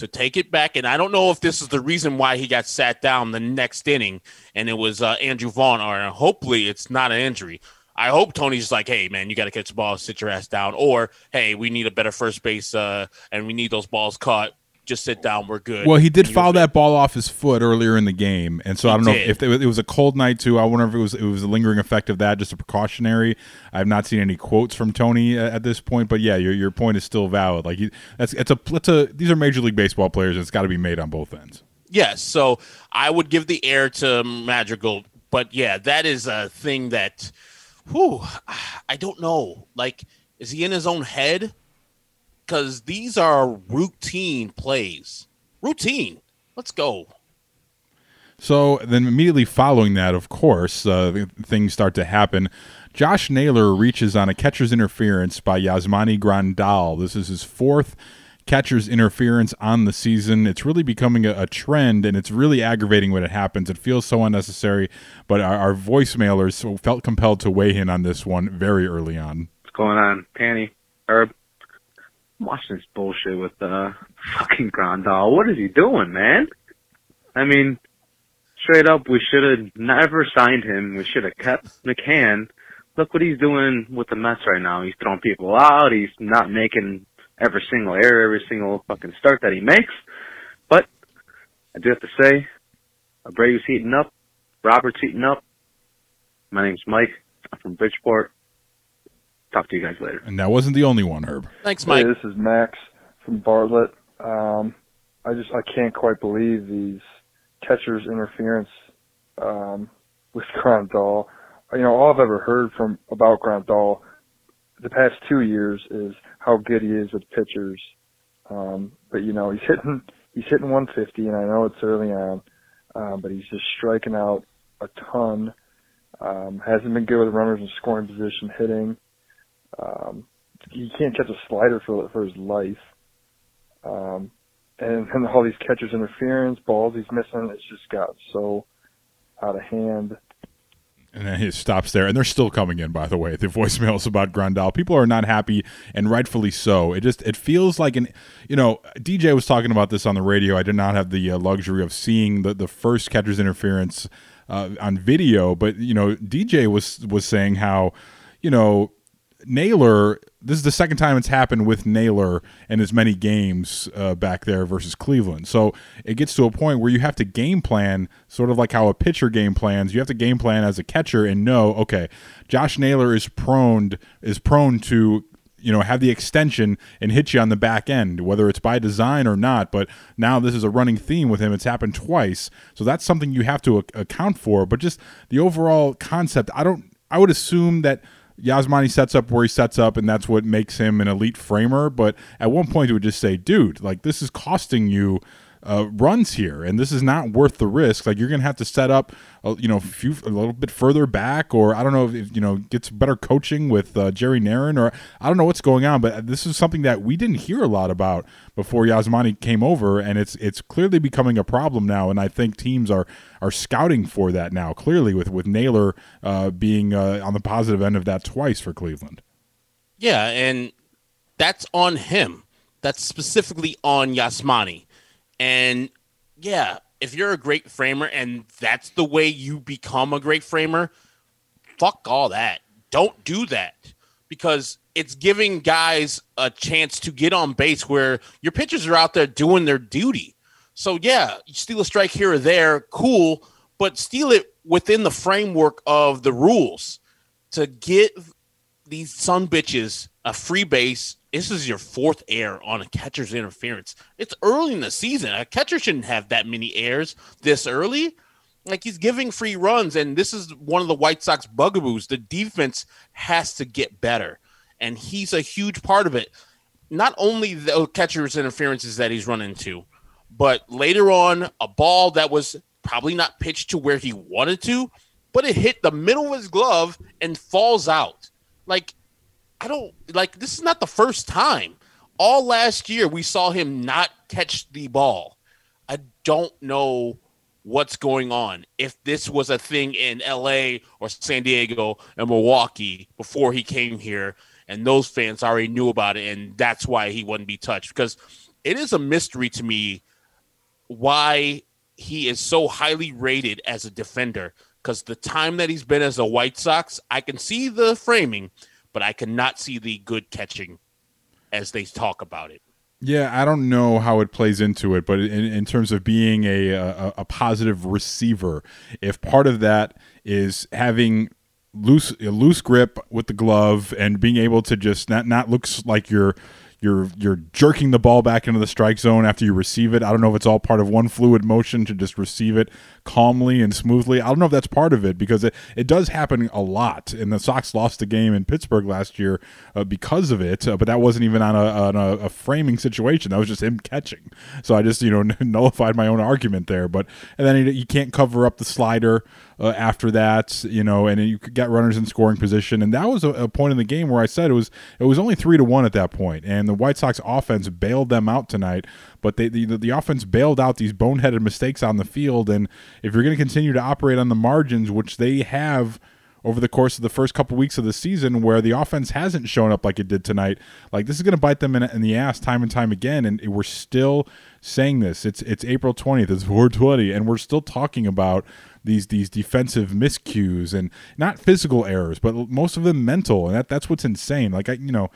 [0.00, 0.76] to take it back.
[0.76, 3.40] And I don't know if this is the reason why he got sat down the
[3.40, 4.20] next inning
[4.54, 7.60] and it was uh, Andrew Vaughn, or hopefully it's not an injury.
[7.96, 10.30] I hope Tony's just like, hey, man, you got to catch the ball, sit your
[10.30, 10.74] ass down.
[10.74, 14.52] Or, hey, we need a better first base uh, and we need those balls caught
[14.84, 15.46] just sit down.
[15.46, 15.86] We're good.
[15.86, 18.88] Well, he did foul that ball off his foot earlier in the game, and so
[18.88, 19.26] he I don't did.
[19.26, 20.58] know if it was a cold night too.
[20.58, 23.36] I wonder if it was it was a lingering effect of that, just a precautionary.
[23.72, 26.70] I've not seen any quotes from Tony uh, at this point, but yeah, your your
[26.70, 27.64] point is still valid.
[27.64, 30.36] Like he, that's it's a it's a these are major league baseball players.
[30.36, 31.62] and It's got to be made on both ends.
[31.88, 32.58] Yes, so
[32.92, 37.32] I would give the air to Madrigal, but yeah, that is a thing that,
[37.90, 38.20] whew,
[38.88, 39.66] I don't know.
[39.74, 40.04] Like,
[40.38, 41.52] is he in his own head?
[42.50, 45.28] Because these are routine plays.
[45.62, 46.20] Routine.
[46.56, 47.06] Let's go.
[48.40, 52.50] So then, immediately following that, of course, uh, things start to happen.
[52.92, 56.98] Josh Naylor reaches on a catcher's interference by Yasmani Grandal.
[56.98, 57.94] This is his fourth
[58.46, 60.44] catcher's interference on the season.
[60.48, 63.70] It's really becoming a, a, trend, and it's really aggravating when it happens.
[63.70, 64.90] It feels so unnecessary,
[65.28, 69.50] but our, our voicemailers felt compelled to weigh in on this one very early on.
[69.62, 70.72] What's going on, Tanny?
[71.08, 71.32] Herb?
[72.40, 73.90] Watching this bullshit with uh,
[74.38, 75.36] fucking Grandal.
[75.36, 76.46] What is he doing, man?
[77.36, 77.78] I mean,
[78.62, 80.96] straight up, we should have never signed him.
[80.96, 82.48] We should have kept McCann.
[82.96, 84.82] Look what he's doing with the Mets right now.
[84.82, 85.92] He's throwing people out.
[85.92, 87.06] He's not making
[87.38, 89.92] every single error, every single fucking start that he makes.
[90.68, 90.86] But
[91.76, 92.46] I do have to say,
[93.26, 94.12] Abreu's heating up.
[94.64, 95.44] Robert's heating up.
[96.50, 97.10] My name's Mike.
[97.52, 98.32] I'm from Bridgeport.
[99.52, 100.22] Talk to you guys later.
[100.24, 101.48] And that wasn't the only one, Herb.
[101.64, 102.06] Thanks, Mike.
[102.06, 102.78] Hey, this is Max
[103.24, 103.90] from Bartlett.
[104.22, 104.74] Um,
[105.24, 107.00] I just I can't quite believe these
[107.66, 108.68] catcher's interference
[109.42, 109.90] um,
[110.32, 111.26] with Grandal.
[111.72, 114.00] You know, all I've ever heard from about Grandal
[114.82, 117.80] the past two years is how good he is with pitchers.
[118.48, 122.42] Um, but you know, he's hitting he's hitting 150, and I know it's early on,
[122.94, 124.44] um, but he's just striking out
[124.80, 125.54] a ton.
[126.20, 128.96] Um, hasn't been good with runners in scoring position hitting.
[129.78, 130.26] Um,
[130.70, 132.78] he can't catch a slider for for his life.
[133.84, 134.30] Um,
[134.78, 138.64] and, and all these catchers interference balls he's missing, it's just got so
[139.42, 140.16] out of hand.
[141.12, 142.92] And then he stops there, and they're still coming in.
[142.92, 144.72] By the way, the voicemails about Grandal.
[144.72, 146.92] People are not happy, and rightfully so.
[146.92, 148.08] It just it feels like an,
[148.48, 150.56] you know, DJ was talking about this on the radio.
[150.56, 154.08] I did not have the uh, luxury of seeing the the first catcher's interference
[154.48, 157.92] uh, on video, but you know, DJ was was saying how,
[158.40, 158.92] you know,
[159.46, 164.14] Naylor this is the second time it's happened with Naylor in as many games uh,
[164.14, 165.46] back there versus Cleveland.
[165.46, 165.74] So
[166.04, 168.88] it gets to a point where you have to game plan, sort of like how
[168.88, 169.92] a pitcher game plans.
[169.92, 172.08] You have to game plan as a catcher and know, okay,
[172.48, 175.24] Josh Naylor is prone is prone to
[175.58, 178.78] you know have the extension and hit you on the back end, whether it's by
[178.78, 179.70] design or not.
[179.70, 181.52] But now this is a running theme with him.
[181.52, 184.64] It's happened twice, so that's something you have to account for.
[184.64, 184.98] But just
[185.28, 186.84] the overall concept, I don't.
[187.10, 188.02] I would assume that
[188.42, 191.90] Yasmani sets up where he sets up, and that's what makes him an elite framer.
[191.90, 195.20] But at one point, he would just say, "Dude, like this is costing you."
[195.62, 198.06] Uh, runs here, and this is not worth the risk.
[198.06, 199.12] Like you're gonna have to set up,
[199.44, 202.34] a, you know, a, few, a little bit further back, or I don't know if
[202.34, 205.84] you know gets better coaching with uh, Jerry Narron, or I don't know what's going
[205.84, 206.00] on.
[206.00, 208.24] But this is something that we didn't hear a lot about
[208.56, 212.08] before Yasmani came over, and it's it's clearly becoming a problem now.
[212.08, 213.06] And I think teams are
[213.42, 214.72] are scouting for that now.
[214.72, 218.72] Clearly, with with Naylor uh, being uh, on the positive end of that twice for
[218.72, 219.20] Cleveland.
[219.98, 220.72] Yeah, and
[221.36, 222.44] that's on him.
[222.80, 224.86] That's specifically on Yasmani
[225.40, 225.88] and
[226.38, 230.92] yeah, if you're a great framer and that's the way you become a great framer,
[231.78, 232.60] fuck all that.
[232.90, 233.94] Don't do that
[234.28, 239.14] because it's giving guys a chance to get on base where your pitchers are out
[239.14, 240.36] there doing their duty.
[240.74, 243.42] So yeah, you steal a strike here or there, cool,
[243.78, 247.00] but steal it within the framework of the rules
[247.52, 248.12] to get
[248.86, 253.94] these son bitches a free base this is your fourth error on a catcher's interference.
[254.18, 255.32] It's early in the season.
[255.32, 258.16] A catcher shouldn't have that many errors this early.
[258.66, 262.06] Like he's giving free runs, and this is one of the White Sox bugaboos.
[262.06, 264.38] The defense has to get better,
[264.80, 266.30] and he's a huge part of it.
[266.90, 269.84] Not only the catcher's interferences that he's run into,
[270.30, 274.90] but later on, a ball that was probably not pitched to where he wanted to,
[275.32, 278.30] but it hit the middle of his glove and falls out.
[278.66, 278.94] Like
[279.60, 281.76] I don't like this is not the first time.
[282.18, 285.38] All last year we saw him not catch the ball.
[285.88, 287.18] I don't know
[287.62, 288.64] what's going on.
[288.78, 293.98] If this was a thing in LA or San Diego and Milwaukee before he came
[293.98, 297.90] here and those fans already knew about it and that's why he wouldn't be touched
[297.90, 298.16] because
[298.64, 300.02] it is a mystery to me
[300.86, 301.62] why
[301.96, 306.18] he is so highly rated as a defender because the time that he's been as
[306.18, 308.50] a White Sox, I can see the framing
[308.92, 310.78] but I cannot see the good catching
[311.52, 312.62] as they talk about it.
[313.02, 316.44] Yeah, I don't know how it plays into it, but in, in terms of being
[316.44, 318.62] a, a, a positive receiver,
[319.00, 321.30] if part of that is having
[321.72, 325.86] loose a loose grip with the glove and being able to just not not looks
[325.86, 326.34] like you're
[326.82, 330.02] you're you're jerking the ball back into the strike zone after you receive it.
[330.02, 332.70] I don't know if it's all part of one fluid motion to just receive it
[333.04, 334.20] calmly and smoothly.
[334.20, 337.12] I don't know if that's part of it because it, it does happen a lot.
[337.12, 339.42] And the Sox lost the game in Pittsburgh last year
[339.74, 342.78] uh, because of it, uh, but that wasn't even on a, on a, a framing
[342.78, 343.30] situation.
[343.30, 344.30] That was just him catching.
[344.62, 346.88] So I just you know nullified my own argument there.
[346.88, 349.22] But and then you can't cover up the slider
[349.60, 353.22] uh, after that, you know, and you got runners in scoring position, and that was
[353.22, 355.58] a, a, point in the game where I said it was it was only three
[355.58, 358.86] to one at that point, and the White Sox offense bailed them out tonight.
[359.20, 362.68] But they, the the offense bailed out these boneheaded mistakes on the field, and
[363.02, 366.00] if you're going to continue to operate on the margins, which they have
[366.44, 369.48] over the course of the first couple weeks of the season where the offense hasn't
[369.48, 370.58] shown up like it did tonight.
[370.92, 373.24] Like this is going to bite them in, in, the ass time and time again,
[373.24, 374.26] and we're still
[374.60, 375.24] saying this.
[375.24, 376.30] It's it's April twentieth.
[376.30, 378.44] It's four twenty, and we're still talking about
[378.84, 383.68] these these defensive miscues and not physical errors, but most of them mental, and that
[383.68, 384.52] that's what's insane.
[384.52, 385.10] Like I, you know,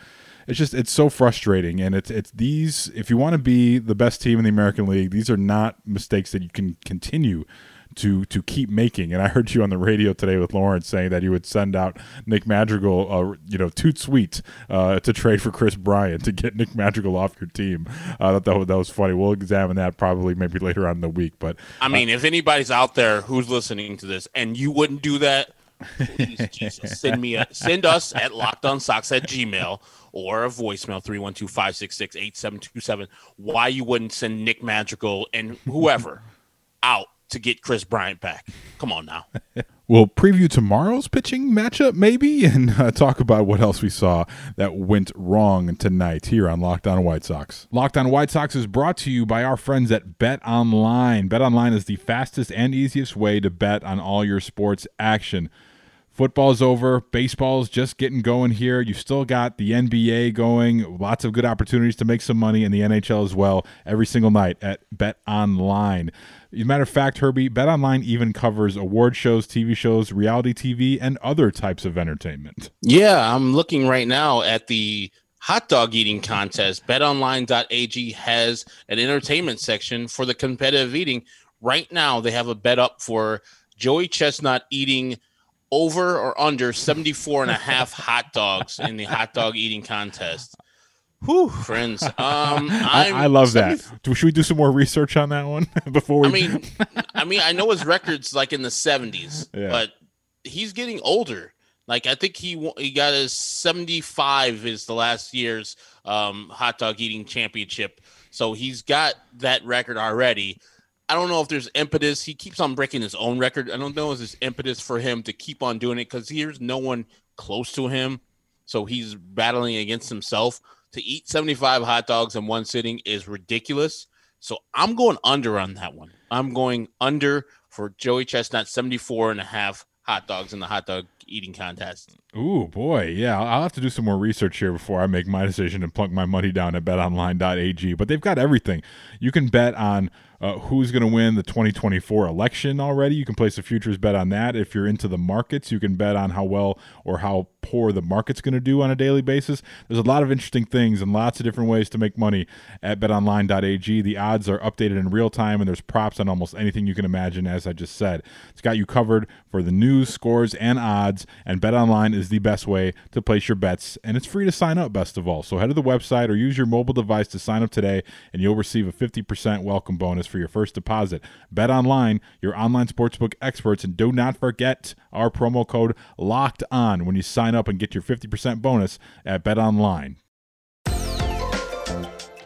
[0.46, 2.90] it's just it's so frustrating, and it's it's these.
[2.94, 5.76] If you want to be the best team in the American League, these are not
[5.86, 7.44] mistakes that you can continue
[7.96, 9.12] to to keep making.
[9.12, 11.76] And I heard you on the radio today with Lawrence saying that you would send
[11.76, 16.32] out Nick Madrigal, uh, you know, toot sweet uh, to trade for Kris Bryant to
[16.32, 17.86] get Nick Madrigal off your team.
[18.20, 19.14] Uh, that, that, that was funny.
[19.14, 21.34] We'll examine that probably maybe later on in the week.
[21.38, 25.18] But I mean, if anybody's out there who's listening to this and you wouldn't do
[25.18, 25.50] that,
[25.96, 29.80] please Jesus, send me a, send us at lockedonsocks at gmail
[30.12, 36.22] or a voicemail 312-566-8727 why you wouldn't send Nick Madrigal and whoever
[36.82, 38.46] out to get Kris Bryant back.
[38.78, 39.26] Come on now.
[39.88, 44.24] we'll preview tomorrow's pitching matchup, maybe, and uh, talk about what else we saw
[44.56, 47.66] that went wrong tonight here on Locked On White Sox.
[47.70, 51.28] Locked On White Sox is brought to you by our friends at Bet Online.
[51.28, 55.50] Bet Online is the fastest and easiest way to bet on all your sports action.
[56.14, 57.00] Football's over.
[57.00, 58.80] Baseball's just getting going here.
[58.80, 60.98] You've still got the NBA going.
[60.98, 64.30] Lots of good opportunities to make some money in the NHL as well every single
[64.30, 66.12] night at Bet Online.
[66.54, 70.54] As a matter of fact, Herbie, Bet Online even covers award shows, TV shows, reality
[70.54, 72.70] TV, and other types of entertainment.
[72.80, 76.86] Yeah, I'm looking right now at the hot dog eating contest.
[76.86, 81.24] BetOnline.ag has an entertainment section for the competitive eating.
[81.60, 83.42] Right now, they have a bet up for
[83.76, 85.18] Joey Chestnut eating–
[85.74, 90.54] over or under 74 and a half hot dogs in the hot dog eating contest.
[91.24, 92.02] Whew, friends.
[92.16, 93.82] Um, I, I, love 70...
[94.02, 94.16] that.
[94.16, 96.28] Should we do some more research on that one before we?
[96.28, 96.62] I mean,
[97.14, 99.68] I mean, I know his record's like in the 70s, yeah.
[99.68, 99.90] but
[100.44, 101.52] he's getting older.
[101.86, 107.00] Like I think he he got his 75 is the last year's um, hot dog
[107.00, 110.60] eating championship, so he's got that record already.
[111.08, 112.22] I don't know if there's impetus.
[112.22, 113.70] He keeps on breaking his own record.
[113.70, 116.60] I don't know if there's impetus for him to keep on doing it because here's
[116.60, 117.04] no one
[117.36, 118.20] close to him.
[118.64, 120.60] So he's battling against himself.
[120.94, 124.06] To eat 75 hot dogs in one sitting is ridiculous.
[124.38, 126.12] So I'm going under on that one.
[126.30, 130.86] I'm going under for Joey Chestnut, 74 and a half hot dogs in the hot
[130.86, 132.16] dog eating contest.
[132.36, 133.06] Ooh, boy.
[133.06, 135.92] Yeah, I'll have to do some more research here before I make my decision and
[135.92, 137.94] plunk my money down at betonline.ag.
[137.94, 138.82] But they've got everything.
[139.18, 143.14] You can bet on uh, who's going to win the 2024 election already.
[143.14, 144.54] You can place a futures bet on that.
[144.54, 148.02] If you're into the markets, you can bet on how well or how poor the
[148.02, 149.62] market's going to do on a daily basis.
[149.88, 152.46] There's a lot of interesting things and lots of different ways to make money
[152.82, 154.02] at betonline.ag.
[154.02, 157.06] The odds are updated in real time and there's props on almost anything you can
[157.06, 158.22] imagine, as I just said.
[158.50, 162.66] It's got you covered for the news, scores, and odds, and BetOnline is the best
[162.66, 165.42] way to place your bets, and it's free to sign up, best of all.
[165.42, 168.42] So head to the website or use your mobile device to sign up today, and
[168.42, 171.22] you'll receive a 50% welcome bonus for your first deposit.
[171.50, 177.04] Bet online, your online sportsbook experts, and do not forget our promo code locked on
[177.04, 180.16] when you sign up and get your 50% bonus at Bet Online.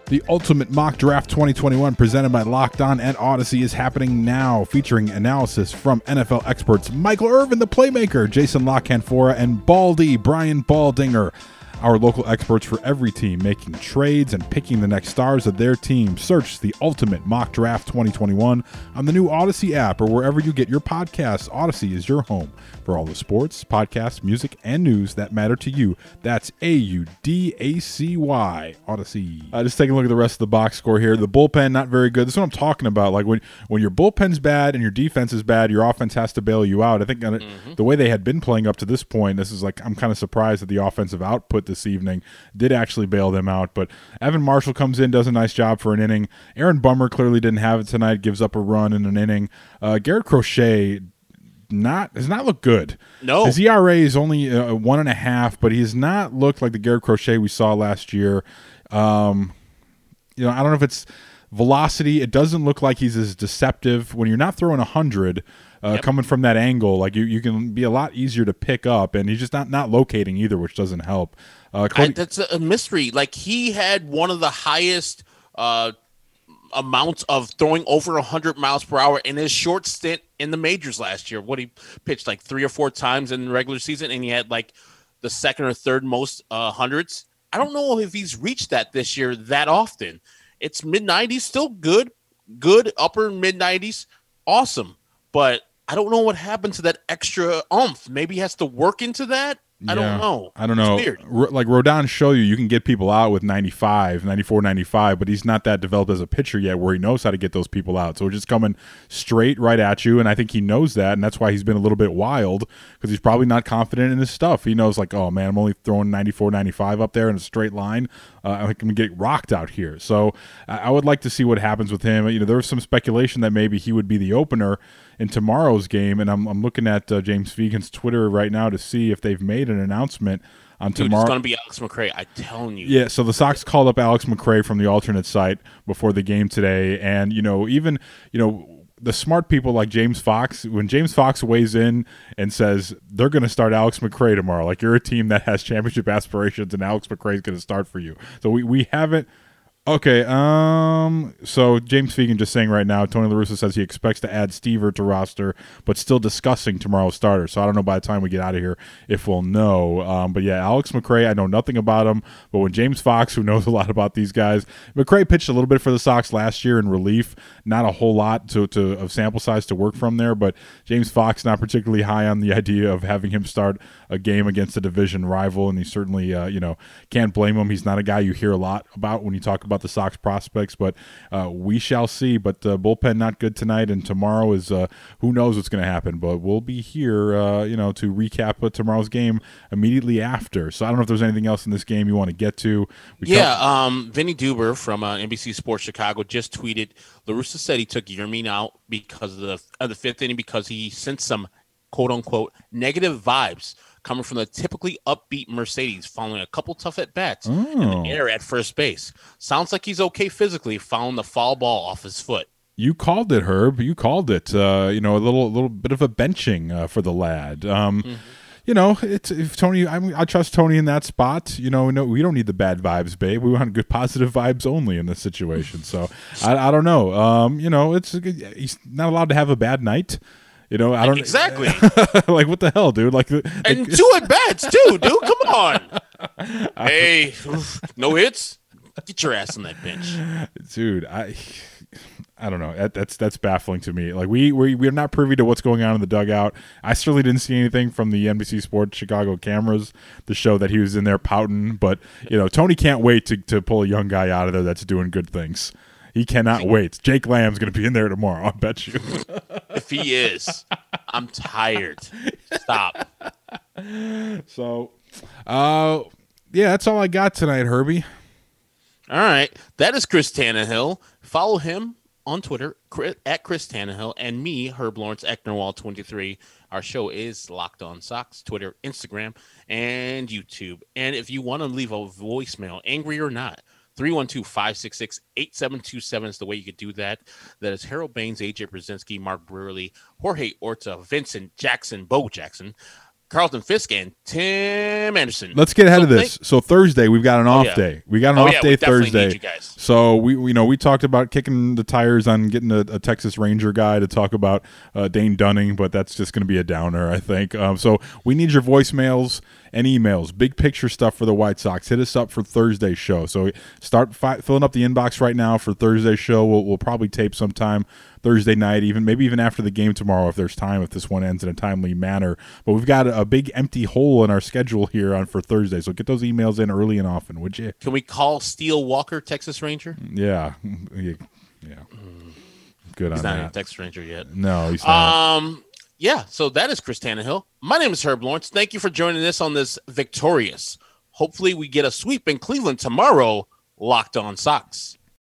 [0.09, 5.11] The Ultimate Mock Draft 2021 presented by Locked On and Audacy is happening now, featuring
[5.11, 11.31] analysis from NFL experts Michael Irvin, the playmaker, Jason La Canfora, and Baldy Brian Baldinger
[11.83, 15.77] our local experts for every team making trades and picking the next stars of their
[15.77, 16.17] team.
[16.17, 18.65] Search the Ultimate Mock Draft 2021
[18.95, 21.49] on the new Audacy app or wherever you get your podcasts.
[21.51, 22.53] Audacy is your home
[22.85, 25.97] for all the sports, podcasts, music, and news that matter to you.
[26.23, 29.45] That's A U D A C Y, Audacy.
[29.53, 31.17] Uh, just taking a look at the rest of the box score here.
[31.17, 32.27] The bullpen, not very good.
[32.27, 33.13] This is what I'm talking about.
[33.13, 36.43] Like when, when your bullpen's bad and your defense is bad, your offense has to
[36.43, 37.03] bail you out.
[37.03, 37.75] I think mm-hmm.
[37.75, 40.11] the way they had been playing up to this point, this is like, I'm kind
[40.11, 42.23] of surprised at the offensive output this evening
[42.57, 43.73] did actually bail them out.
[43.75, 43.89] But
[44.21, 46.29] Evan Marshall comes in, does a nice job for an inning.
[46.57, 49.49] Aaron Bummer clearly didn't have it tonight, gives up a run in an inning.
[49.81, 51.01] Uh, Garrett Crochet
[51.71, 52.99] not does not look good.
[53.23, 56.61] No, his ERA is only uh, one and a half, but he has not looked
[56.63, 58.43] like the Garrett Crochet we saw last year.
[58.91, 59.53] Um,
[60.35, 61.05] you know, I don't know if it's
[61.53, 62.21] velocity.
[62.23, 65.43] It doesn't look like he's as deceptive when you're not throwing a hundred.
[65.83, 66.03] Uh, Yep.
[66.03, 69.15] Coming from that angle, like you, you can be a lot easier to pick up,
[69.15, 71.37] and he's just not not locating either, which doesn't help.
[71.73, 73.11] Uh, I, that's a, a mystery.
[73.11, 75.93] Like he had one of the highest uh,
[76.73, 81.01] amounts of throwing over 100 miles per hour in his short stint in the majors
[81.01, 81.41] last year.
[81.41, 81.71] What he
[82.05, 84.73] pitched like three or four times in the regular season, and he had like
[85.21, 87.27] the second or third most uh, hundreds.
[87.53, 90.21] I don't know if he's reached that this year that often.
[90.61, 92.11] It's mid 90s, still good,
[92.59, 94.07] good upper mid 90s,
[94.47, 94.97] awesome.
[95.33, 98.09] But I don't know what happened to that extra umph.
[98.09, 99.59] Maybe he has to work into that.
[99.87, 99.95] I Yeah.
[99.95, 100.51] don't know.
[100.57, 100.99] I don't know.
[101.33, 105.29] R- like Rodon show you, you can get people out with 95, 94, 95, but
[105.29, 107.69] he's not that developed as a pitcher yet where he knows how to get those
[107.69, 108.19] people out.
[108.19, 108.75] So we're just coming
[109.09, 110.19] straight right at you.
[110.19, 111.13] And I think he knows that.
[111.13, 112.65] And that's why he's been a little bit wild
[112.95, 114.65] because he's probably not confident in his stuff.
[114.65, 117.73] He knows, like, oh man, I'm only throwing 94, 95 up there in a straight
[117.73, 118.09] line.
[118.45, 119.99] Uh, I'm going to get rocked out here.
[120.01, 120.33] So
[120.67, 122.27] I I would like to see what happens with him.
[122.29, 124.79] You know, there was some speculation that maybe he would be the opener
[125.19, 128.79] in tomorrow's game, and I'm, I'm looking at uh, James Fegan's Twitter right now to
[128.79, 130.43] see if they've made an announcement
[130.81, 131.23] on Dude, tomorrow.
[131.23, 132.13] it's going to be Alex McRae.
[132.15, 132.87] I'm telling you.
[132.87, 136.49] Yeah, so the Sox called up Alex McRae from the alternate site before the game
[136.49, 137.99] today, and you know, even
[138.33, 142.05] you know, the smart people like James Fox, when James Fox weighs in
[142.37, 145.63] and says they're going to start Alex McRae tomorrow, like you're a team that has
[145.63, 148.17] championship aspirations, and Alex McRae is going to start for you.
[148.41, 149.29] So we we haven't.
[149.89, 154.21] Okay, um, so James Fegan just saying right now, Tony La Russa says he expects
[154.21, 155.55] to add Stiever to roster,
[155.87, 157.49] but still discussing tomorrow's starter.
[157.49, 158.77] So I don't know by the time we get out of here
[159.09, 160.03] if we'll know.
[160.03, 162.23] Um, but yeah, Alex McRae, I know nothing about him,
[162.53, 165.67] but when James Fox, who knows a lot about these guys, McRae pitched a little
[165.67, 167.35] bit for the Sox last year in relief,
[167.65, 171.11] not a whole lot to, to of sample size to work from there, but James
[171.11, 173.81] Fox not particularly high on the idea of having him start
[174.11, 176.77] a game against a division rival, and he certainly, uh, you know,
[177.09, 177.71] can't blame him.
[177.71, 180.17] He's not a guy you hear a lot about when you talk about the Sox
[180.17, 180.95] prospects, but
[181.33, 182.37] uh, we shall see.
[182.37, 184.87] But uh, bullpen not good tonight, and tomorrow is uh,
[185.21, 186.19] who knows what's going to happen.
[186.19, 190.71] But we'll be here, uh, you know, to recap uh, tomorrow's game immediately after.
[190.71, 192.57] So I don't know if there's anything else in this game you want to get
[192.59, 192.87] to.
[193.21, 196.91] We yeah, talked- um, Vinny Duber from uh, NBC Sports Chicago just tweeted.
[197.27, 200.69] La Russa said he took Yermin out because of the of the fifth inning because
[200.69, 201.49] he sent some
[201.91, 207.15] quote unquote negative vibes coming from the typically upbeat Mercedes following a couple tough at
[207.15, 208.03] bats in Oh.
[208.03, 209.13] the air at first base.
[209.39, 212.49] Sounds like he's okay physically, found the foul ball off his foot.
[212.77, 213.81] You called it, Herb.
[213.81, 214.55] You called it.
[214.55, 217.65] Uh, you know, a little, little bit of a benching uh, for the lad.
[217.65, 218.15] Um, Mm-hmm.
[218.65, 219.87] You know, it's if Tony.
[219.87, 221.59] I, mean, I trust Tony in that spot.
[221.59, 223.43] You know, no, we don't need the bad vibes, babe.
[223.43, 225.85] We want good, positive vibes only in this situation.
[225.85, 226.11] So
[226.45, 227.15] I, I don't know.
[227.15, 230.19] Um, you know, it's he's not allowed to have a bad night.
[230.71, 231.69] You know, I don't Exactly.
[232.29, 233.15] like what the hell, dude.
[233.15, 235.03] Like, And two at bats too, dude.
[235.23, 236.01] Come on.
[236.77, 237.35] Hey,
[237.97, 238.59] no hits.
[239.07, 240.17] Get your ass on that bench.
[240.75, 241.35] dude i
[242.37, 245.37] i don't know that, that's that's baffling to me like we, we we're not privy
[245.37, 246.53] to what's going on in the dugout
[246.83, 249.93] i certainly didn't see anything from the nbc sports chicago cameras
[250.27, 251.99] to show that he was in there pouting but
[252.29, 254.85] you know tony can't wait to, to pull a young guy out of there that's
[254.85, 255.73] doing good things
[256.15, 258.95] he cannot wait jake lamb's going to be in there tomorrow i bet you
[259.71, 260.65] If he is,
[261.09, 261.99] I'm tired.
[262.53, 263.09] Stop.
[264.47, 264.91] so
[265.47, 266.03] uh
[266.53, 268.05] yeah that's all i got tonight herbie
[269.11, 269.51] All right.
[269.79, 271.01] That is Chris Tannehill.
[271.21, 271.97] Follow him
[272.27, 272.77] on Twitter
[273.25, 276.37] at Chris Tannehill and me, Herb Lawrence Ecknerwall23.
[276.71, 279.35] Our show is Locked On Sox, Twitter, Instagram,
[279.69, 280.83] and YouTube.
[280.95, 283.63] And if you want to leave a voicemail, angry or not,
[283.99, 287.19] 312 566 8727 is the way you could do that.
[287.61, 289.91] That is Harold Baines, AJ Pierzynski, Mark Buehrle,
[290.21, 292.75] Jorge Orta, Vincent Jackson, Bo Jackson,
[293.29, 295.53] Carlton Fisk, and Tim Anderson.
[295.55, 296.39] Let's get ahead So of this.
[296.41, 297.75] so Thursday we've got an Oh, off yeah.
[297.75, 298.03] day.
[298.07, 299.27] We got an Oh, off yeah, day Thursday.
[299.27, 299.75] need you guys.
[299.77, 303.37] So we you know we talked about kicking the tires on getting a, a Texas
[303.37, 306.65] Ranger guy to talk about uh, Dane Dunning, but that's just going to be a
[306.65, 307.55] downer, I think.
[307.55, 309.43] Um, so we need your voicemails
[309.73, 311.89] and emails, big picture stuff for the White Sox.
[311.89, 313.27] Hit us up for Thursday's show.
[313.27, 313.51] So
[313.81, 316.45] start fi- filling up the inbox right now for Thursday's show.
[316.45, 317.87] We'll, we'll probably tape sometime
[318.23, 321.23] Thursday night, even maybe even after the game tomorrow if there's time, if this one
[321.23, 322.37] ends in a timely manner.
[322.65, 325.81] But we've got a, a big empty hole in our schedule here on for Thursday.
[325.81, 327.73] So get those emails in early and often, would you?
[327.81, 329.97] Can we call Steele Walker Texas Ranger?
[330.13, 330.55] Yeah,
[330.95, 331.15] yeah,
[331.63, 331.75] yeah.
[332.97, 333.51] Good He's on not that.
[333.51, 334.35] a Texas Ranger yet.
[334.35, 335.37] No, he's not.
[335.37, 335.65] Um,
[335.99, 336.25] yeah.
[336.27, 337.45] So that is Chris Tannehill.
[337.61, 338.49] My name is Herb Lawrence.
[338.49, 340.79] Thank you for joining us on this victorious.
[341.13, 343.47] Hopefully, we get a sweep in Cleveland tomorrow.
[343.79, 344.98] Locked on Sox.